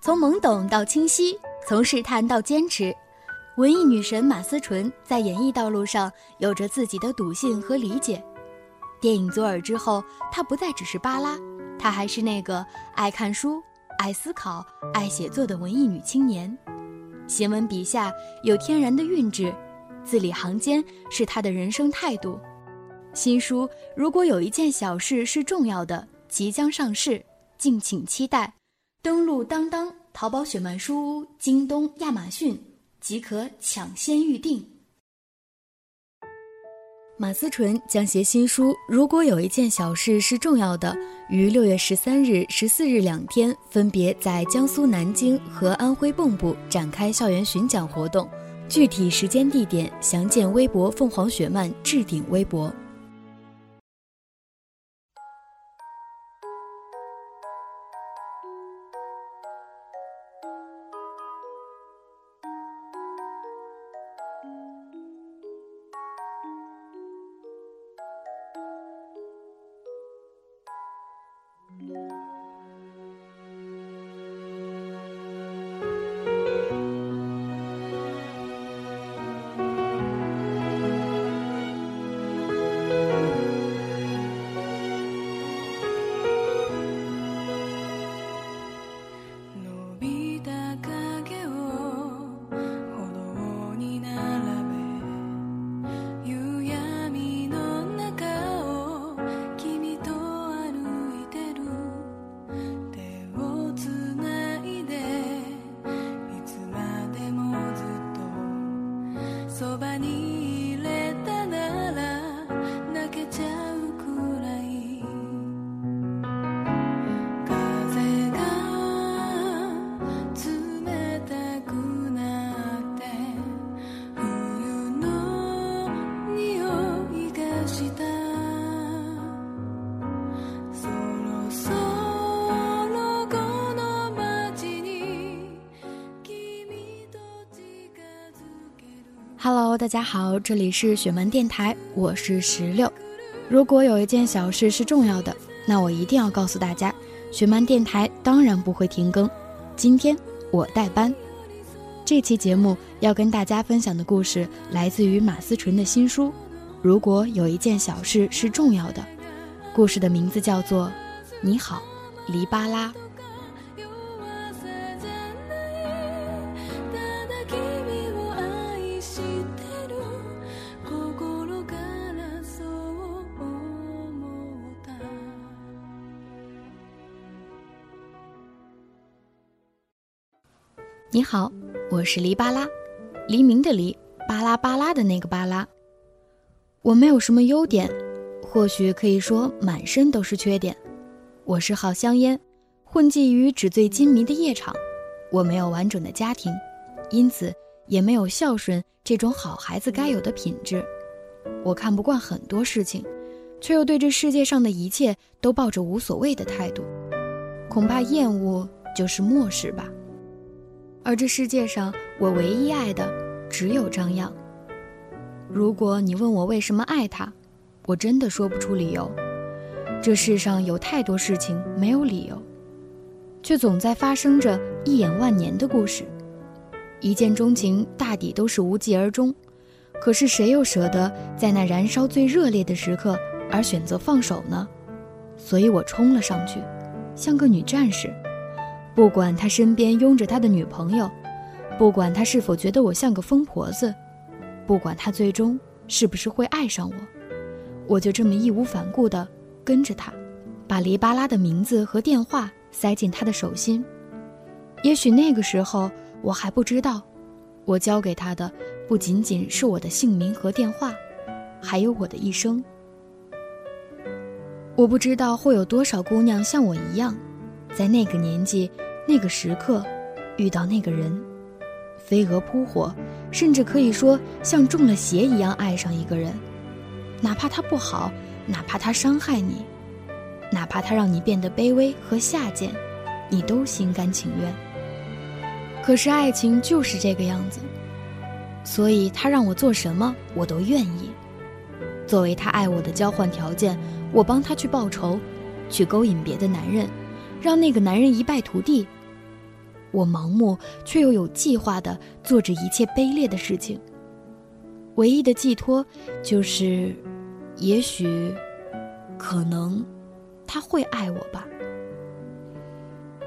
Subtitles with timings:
[0.00, 2.94] 从懵懂到清晰，从试探到坚持，
[3.56, 8.22] 文艺女神马思纯在演艺道路上有着自己的笃信和理解。
[9.00, 11.36] 电影《左耳》之后，她不再只是巴拉，
[11.78, 12.64] 她还是那个
[12.94, 13.60] 爱看书、
[13.98, 14.64] 爱思考、
[14.94, 16.56] 爱写作的文艺女青年。
[17.26, 18.12] 行文笔下
[18.44, 19.52] 有天然的韵致，
[20.04, 22.38] 字里行间是她的人生态度。
[23.12, 27.24] 新书如果有一件小事是重要的，即将上市，
[27.58, 28.52] 敬请期待。
[29.06, 32.60] 登录当当、淘宝、雪漫书屋、京东、亚马逊
[33.00, 34.66] 即可抢先预定。
[37.16, 40.92] 马思纯将携新书《如果有一件小事是重要的》
[41.30, 48.28] 于六月十三日、十四日两天，分别在江苏南京和安徽蚌埠展开校园巡讲活动。
[48.68, 52.74] 具体时间、地点详见微博“凤凰雪漫”置顶微博。
[139.78, 142.90] 大家好，这里是雪漫电台，我是石榴。
[143.46, 146.94] 如果有一件小事是重要的，那我一定要告诉大家，
[147.30, 149.28] 雪漫电台当然不会停更。
[149.76, 150.16] 今天
[150.50, 151.14] 我代班。
[152.06, 156.28] 这期节目要跟大家分享的故事来自于马思纯的新书
[156.80, 159.02] 《如果有一件小事是重要的》，
[159.74, 160.86] 故事的名字叫做
[161.42, 161.82] 《你好，
[162.28, 162.88] 黎巴拉》。
[181.16, 181.50] 你好，
[181.90, 182.68] 我是黎巴拉，
[183.26, 183.96] 黎明的黎，
[184.28, 185.66] 巴拉巴拉的那个巴拉。
[186.82, 187.90] 我没有什么优点，
[188.42, 190.76] 或许可以说满身都是缺点。
[191.46, 192.38] 我是好香烟，
[192.84, 194.76] 混迹于纸醉金迷的夜场。
[195.32, 196.52] 我没有完整的家庭，
[197.08, 197.50] 因此
[197.86, 200.84] 也没有孝顺这种好孩子该有的品质。
[201.64, 203.02] 我看不惯很多事情，
[203.58, 206.84] 却又对这世界上的一切都抱着无所谓的态度。
[207.70, 209.90] 恐怕厌恶就是漠视吧。
[211.06, 213.08] 而这世界上，我唯一爱的
[213.48, 214.32] 只有张漾。
[215.48, 217.32] 如果你问我为什么爱他，
[217.86, 219.08] 我真的说不出理由。
[220.02, 222.42] 这世上有太多事情没有理由，
[223.40, 226.02] 却总在发生着一眼万年的故事。
[226.98, 229.32] 一见钟情大抵都是无疾而终，
[230.00, 233.16] 可是谁又舍得在那燃烧最热烈的时刻
[233.48, 234.66] 而选择放手呢？
[235.36, 236.58] 所以我冲了上去，
[237.14, 238.12] 像个女战士。
[238.96, 241.08] 不管他身边拥着他的女朋友，
[241.78, 243.94] 不管他是否觉得我像个疯婆子，
[244.66, 246.94] 不管他最终是不是会爱上我，
[247.86, 249.28] 我就这么义无反顾地
[249.62, 250.10] 跟着他，
[250.66, 253.84] 把黎巴拉的名字和电话塞进他的手心。
[254.82, 255.90] 也许那个时候
[256.22, 257.02] 我还不知道，
[257.66, 258.50] 我交给他的
[258.88, 260.94] 不仅仅是我的姓名和电话，
[261.60, 262.64] 还有我的一生。
[264.74, 267.14] 我不知道会有多少姑娘像我一样，
[267.76, 268.70] 在那个年纪。
[269.08, 269.84] 那个时刻，
[270.36, 271.16] 遇到那个人，
[271.96, 272.92] 飞蛾扑火，
[273.30, 276.34] 甚至可以说像中了邪一样爱上一个人，
[277.20, 278.10] 哪怕他不好，
[278.46, 279.64] 哪怕他伤害你，
[280.50, 282.72] 哪怕他让你变得卑微和下贱，
[283.30, 284.52] 你都心甘情愿。
[285.84, 287.60] 可是爱情就是这个样子，
[288.64, 291.10] 所以他让我做什么我都愿意。
[292.08, 293.78] 作为他爱我的交换条件，
[294.12, 295.16] 我帮他去报仇，
[295.70, 296.88] 去勾引别的男人，
[297.40, 298.86] 让那个男人一败涂地。
[299.92, 303.80] 我盲目却又有计划的做着一切卑劣的事情。
[304.96, 305.84] 唯一的寄托
[306.22, 306.94] 就是，
[307.56, 308.34] 也许，
[309.18, 309.84] 可能，
[310.46, 311.46] 他会爱我吧。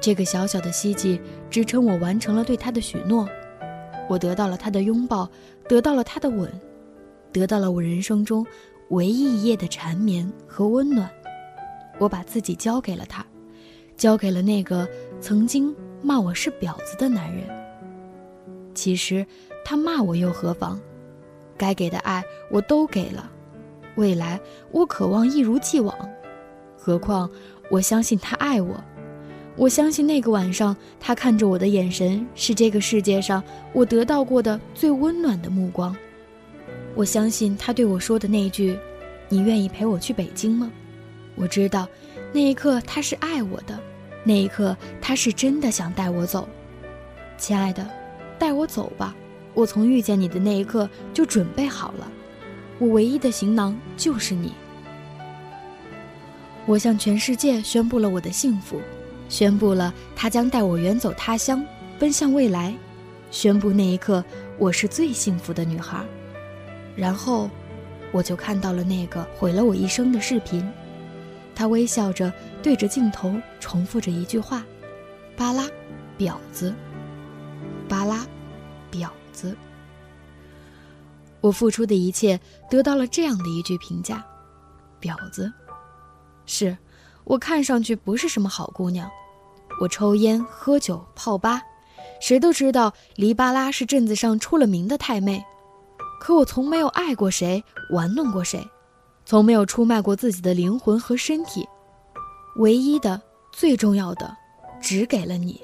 [0.00, 1.20] 这个小小的希冀
[1.50, 3.28] 支撑我完成了对他的许诺，
[4.08, 5.30] 我得到了他的拥抱，
[5.68, 6.50] 得到了他的吻，
[7.32, 8.46] 得到了我人生中
[8.90, 11.10] 唯一一夜的缠绵和温暖。
[11.98, 13.26] 我把自己交给了他，
[13.98, 14.88] 交给了那个
[15.20, 17.44] 曾经骂我是婊子的男人。
[18.72, 19.26] 其实
[19.64, 20.80] 他骂我又何妨？
[21.56, 23.28] 该给的爱我都给了，
[23.96, 24.40] 未来
[24.70, 25.92] 我渴望一如既往。
[26.76, 27.28] 何况
[27.68, 28.82] 我相信他爱我。
[29.56, 33.42] 我相信那个晚上，他看着我的眼神是这个世界上
[33.72, 35.94] 我得到过的最温暖的目光。
[36.94, 38.78] 我相信他对我说的那句
[39.28, 40.70] ：“你愿意陪我去北京吗？”
[41.34, 41.88] 我知道，
[42.32, 43.76] 那一刻他是爱我的，
[44.28, 46.46] 那一刻他是真的想带我走。
[47.38, 47.88] 亲爱的，
[48.38, 49.16] 带我走吧。
[49.54, 52.06] 我从遇见你的那一刻就准备好了，
[52.78, 54.52] 我唯一的行囊就是你。
[56.66, 58.78] 我向全世界宣布了我的幸福。
[59.30, 61.64] 宣布了，他将带我远走他乡，
[61.98, 62.74] 奔向未来。
[63.30, 64.22] 宣布那一刻，
[64.58, 66.04] 我是最幸福的女孩。
[66.94, 67.48] 然后，
[68.12, 70.62] 我就看到了那个毁了我一生的视频。
[71.54, 72.32] 他微笑着
[72.68, 74.62] 对着镜头重复着一句话
[75.34, 75.64] ：“巴拉，
[76.18, 76.74] 婊子。”
[77.88, 78.26] 巴拉，
[78.92, 79.56] 婊子。
[81.40, 82.38] 我付出的一切
[82.68, 84.22] 得到了这样的一句评价
[85.00, 85.50] ：“婊子。”
[86.44, 86.76] 是。
[87.24, 89.10] 我看上去不是什么好姑娘，
[89.80, 91.62] 我抽烟喝酒泡吧，
[92.20, 95.42] 谁都知道黎巴拉是镇子上出了名的太妹，
[96.20, 98.62] 可我从没有爱过谁，玩弄过谁，
[99.24, 101.66] 从没有出卖过自己的灵魂和身体，
[102.58, 103.20] 唯一的、
[103.52, 104.36] 最重要的，
[104.80, 105.62] 只给了你。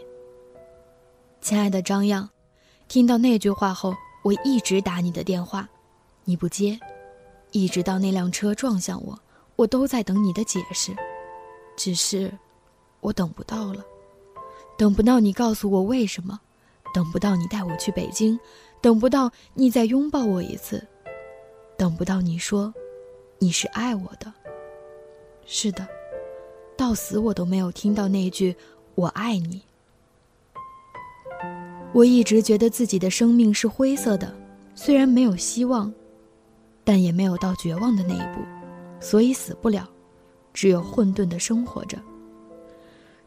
[1.41, 2.29] 亲爱的张漾，
[2.87, 3.93] 听到那句话后，
[4.23, 5.69] 我一直打你的电话，
[6.23, 6.79] 你不接，
[7.50, 9.19] 一直到那辆车撞向我，
[9.56, 10.94] 我都在等你的解释。
[11.76, 12.32] 只是，
[13.00, 13.85] 我等不到了，
[14.79, 16.41] 等不到你告诉我为什么，
[16.94, 18.38] 等不到你带我去北京，
[18.81, 20.87] 等不到你再拥抱我一次，
[21.76, 22.73] 等不到你说
[23.41, 24.32] 你是爱我的。
[25.44, 25.87] 是的，
[26.76, 28.55] 到死我都没有听到那句
[28.94, 29.62] “我爱你”。
[31.93, 34.35] 我一直觉得自己的生命是灰色的，
[34.75, 35.93] 虽然没有希望，
[36.82, 38.41] 但也没有到绝望的那一步，
[39.00, 39.88] 所以死不了。
[40.53, 41.99] 只有混沌的生活着。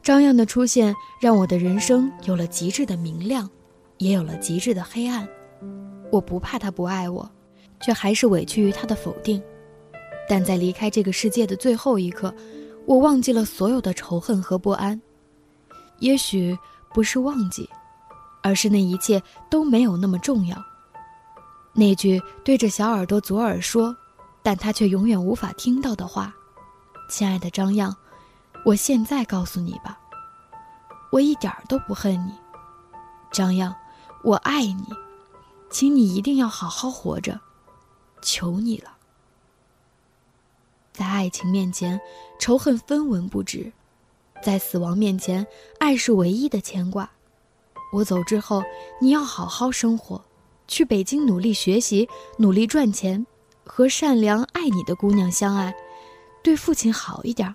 [0.01, 3.49] 张漾的出现让我的人生有了极致的明亮，
[3.97, 5.27] 也有了极致的黑暗。
[6.09, 7.29] 我不怕他不爱我，
[7.81, 9.41] 却还是委屈于他的否定。
[10.29, 12.33] 但在离开这个世界的最后一刻，
[12.87, 14.99] 我忘记了所有的仇恨和不安。
[15.99, 16.57] 也许
[16.93, 17.69] 不是忘记，
[18.41, 20.57] 而是那一切都没有那么重要。
[21.73, 23.93] 那句对着小耳朵左耳说，
[24.41, 26.33] 但他却永远无法听到的话。
[27.09, 27.93] 亲爱的张漾，
[28.63, 29.99] 我现在告诉你吧，
[31.11, 32.31] 我一点儿都不恨你，
[33.31, 33.75] 张漾，
[34.23, 34.85] 我爱你，
[35.69, 37.37] 请你一定要好好活着，
[38.21, 38.96] 求你了。
[40.97, 42.01] 在爱情面前，
[42.39, 43.71] 仇恨分文不值；
[44.41, 45.45] 在死亡面前，
[45.77, 47.07] 爱是唯一的牵挂。
[47.93, 48.63] 我走之后，
[48.99, 50.19] 你要好好生活，
[50.67, 53.27] 去北京努力学习，努力赚钱，
[53.63, 55.71] 和善良爱你的姑娘相爱。
[56.41, 57.53] 对父亲好一点，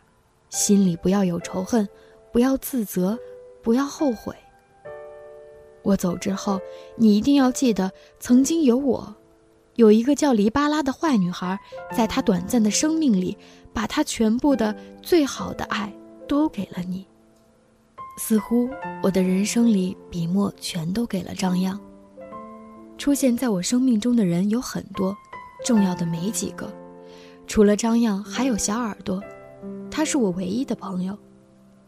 [0.48, 1.88] 心里不要有仇恨，
[2.32, 3.18] 不要自责，
[3.60, 4.36] 不要后悔。
[5.82, 6.60] 我走之后，
[6.94, 7.90] 你一定要记得，
[8.20, 9.16] 曾经有我，
[9.76, 11.58] 有一个叫黎巴拉的坏女孩，
[11.96, 13.36] 在她短暂的生命里，
[13.72, 15.92] 把她全部的最好的爱
[16.28, 17.06] 都给了你。
[18.18, 18.68] 似乎
[19.02, 21.80] 我的人生里笔墨全都给了张漾。
[22.98, 25.16] 出现在我生命中的人有很多，
[25.64, 26.70] 重要的没几个。
[27.46, 29.20] 除了张漾，还有小耳朵，
[29.90, 31.16] 他是我唯一的朋友，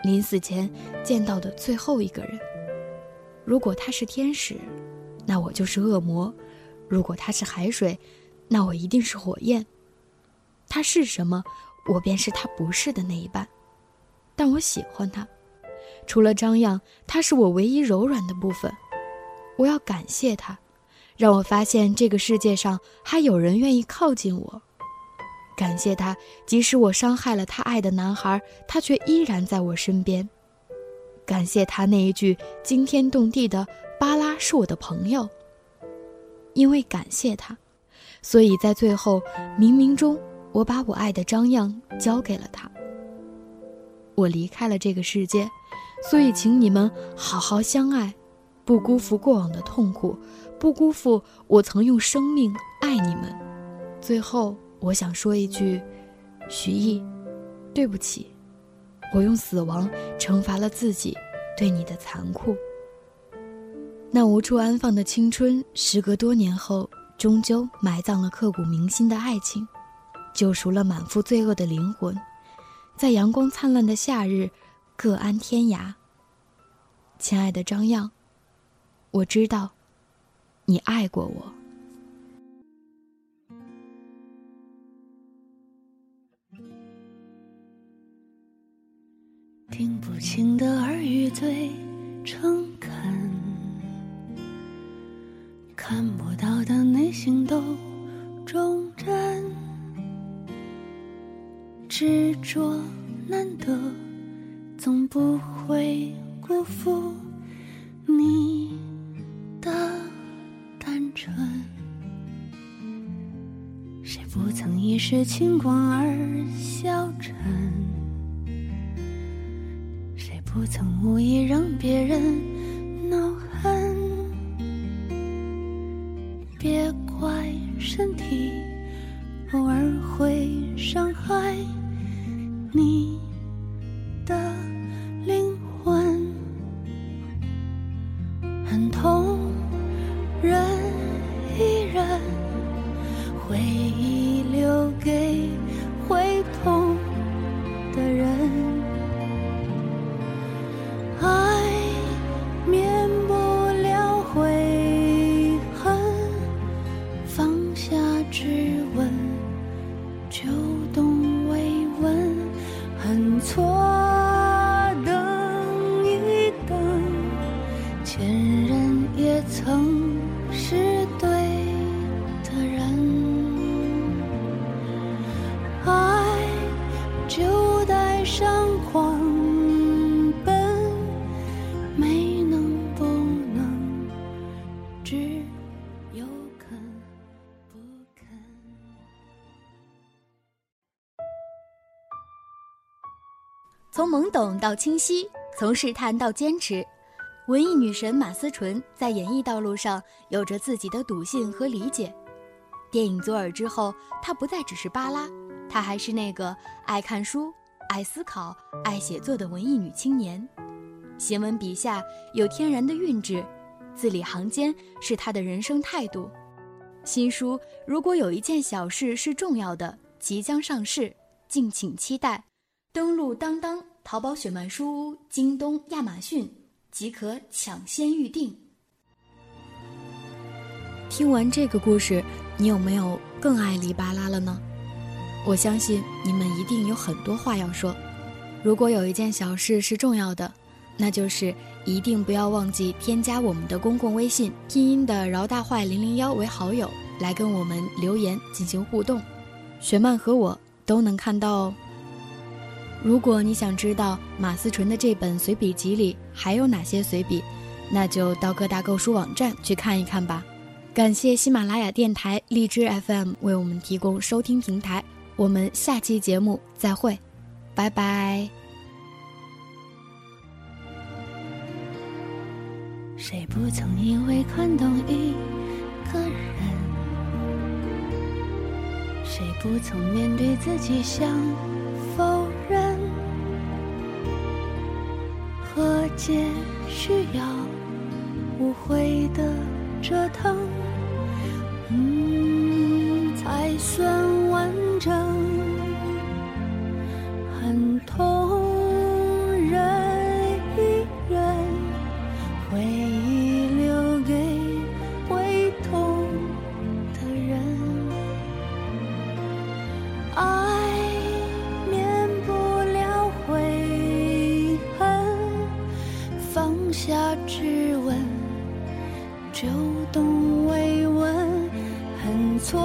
[0.02, 0.68] 临死前
[1.04, 2.38] 见到的最后一个人。
[3.44, 4.56] 如果他是天使，
[5.26, 6.32] 那我就是恶魔；
[6.88, 7.98] 如果他是海水，
[8.48, 9.64] 那我一定是火焰。
[10.68, 11.42] 他是什么，
[11.92, 13.46] 我便是他不是的那一半。
[14.36, 15.26] 但我喜欢他，
[16.06, 18.72] 除了张漾，他是我唯一柔软的部分。
[19.56, 20.58] 我要感谢他，
[21.16, 24.62] 让我发现这个世界上还有人愿意靠近我。
[25.56, 30.28] 感谢他，即使我伤害了他爱的男孩，他却依然在我身边。
[31.24, 33.64] 感谢他那一句惊天动地的
[34.00, 35.28] “巴拉是我的朋友”。
[36.54, 37.56] 因为感谢他，
[38.22, 39.20] 所以在最后
[39.58, 40.18] 冥冥中，
[40.52, 42.70] 我把我爱的张漾交给了他。
[44.14, 45.50] 我离开了这个世界，
[46.08, 48.14] 所以请你们好好相爱，
[48.64, 50.16] 不辜负过往的痛苦，
[50.58, 53.34] 不辜负我曾用生命爱你们。
[54.00, 55.82] 最后，我想说一句，
[56.48, 57.02] 徐艺，
[57.74, 58.28] 对不起，
[59.12, 61.16] 我用死亡惩罚了自己
[61.56, 62.56] 对你的残酷。
[64.16, 69.66] 那无处安放的青春，时隔多年后，终究埋葬了刻骨铭心的爱情，
[70.32, 72.16] 救赎了满腹罪恶的灵魂，
[72.96, 74.48] 在阳光灿烂的夏日，
[74.94, 75.92] 各安天涯。
[77.18, 78.08] 亲爱的张漾，
[79.10, 79.72] 我知道，
[80.64, 81.52] 你爱过我。
[89.72, 91.68] 听不清的耳语最
[92.24, 92.72] 诚
[97.24, 97.62] 的内心都
[98.44, 99.44] 忠贞，
[101.88, 102.78] 执着
[103.26, 103.74] 难得，
[104.76, 107.14] 总不会辜负
[108.06, 108.78] 你
[109.58, 109.72] 的
[110.78, 111.34] 单纯。
[114.02, 116.14] 谁不曾一时轻狂而
[116.58, 117.34] 消沉？
[120.14, 122.34] 谁不曾无意让别人
[131.26, 131.83] 爱
[194.34, 196.84] 懂到清晰，从试探到坚持，
[197.46, 202.12] 文艺女神马思纯在演艺道路上有着自己的笃信和理解。
[202.90, 205.28] 电影《左耳》之后，她不再只是巴拉，
[205.68, 206.52] 她还是那个
[206.84, 207.54] 爱看书、
[207.90, 210.48] 爱思考、爱写作的文艺女青年。
[211.16, 213.46] 行文笔下有天然的韵致，
[213.94, 216.28] 字里行间是她的人生态度。
[217.04, 221.14] 新书如果有一件小事是重要的，即将上市，
[221.46, 222.42] 敬请期待。
[222.92, 226.46] 登录当当、淘宝雪漫书屋、京东、亚马逊
[226.92, 228.54] 即可抢先预定。
[231.08, 232.22] 听完这个故事，
[232.58, 234.60] 你有没有更爱黎巴拉了呢？
[235.46, 237.96] 我相信你们一定有很多话要说。
[238.62, 240.52] 如果有一件小事是重要的，
[240.98, 241.54] 那就是
[241.86, 249.20] 一定不要忘记添加我们的公共微信拼音的饶大坏零零幺为好友，来跟我们留言进行互动，
[249.80, 251.74] 雪漫和我都能看到哦。
[253.04, 257.44] 如果你想知道马思纯的这本随笔集里还有哪些随笔，
[257.92, 260.42] 那就到各大购书网站去看一看吧。
[260.94, 265.04] 感谢喜马拉雅电台、荔枝 FM 为我们提供收听平台。
[265.36, 267.18] 我们下期节目再会，
[267.74, 268.48] 拜拜。
[273.18, 275.34] 谁不曾因为看懂一
[276.10, 276.32] 个人？
[279.24, 281.28] 谁不曾面对自己想
[285.74, 286.46] 和解
[286.88, 287.44] 需要
[288.60, 289.42] 无悔的
[290.00, 290.56] 折腾，
[291.90, 294.70] 嗯，才算完
[316.84, 318.14] 放下质问，
[319.54, 319.66] 就
[320.12, 321.34] 懂慰问，
[322.22, 322.78] 恨错。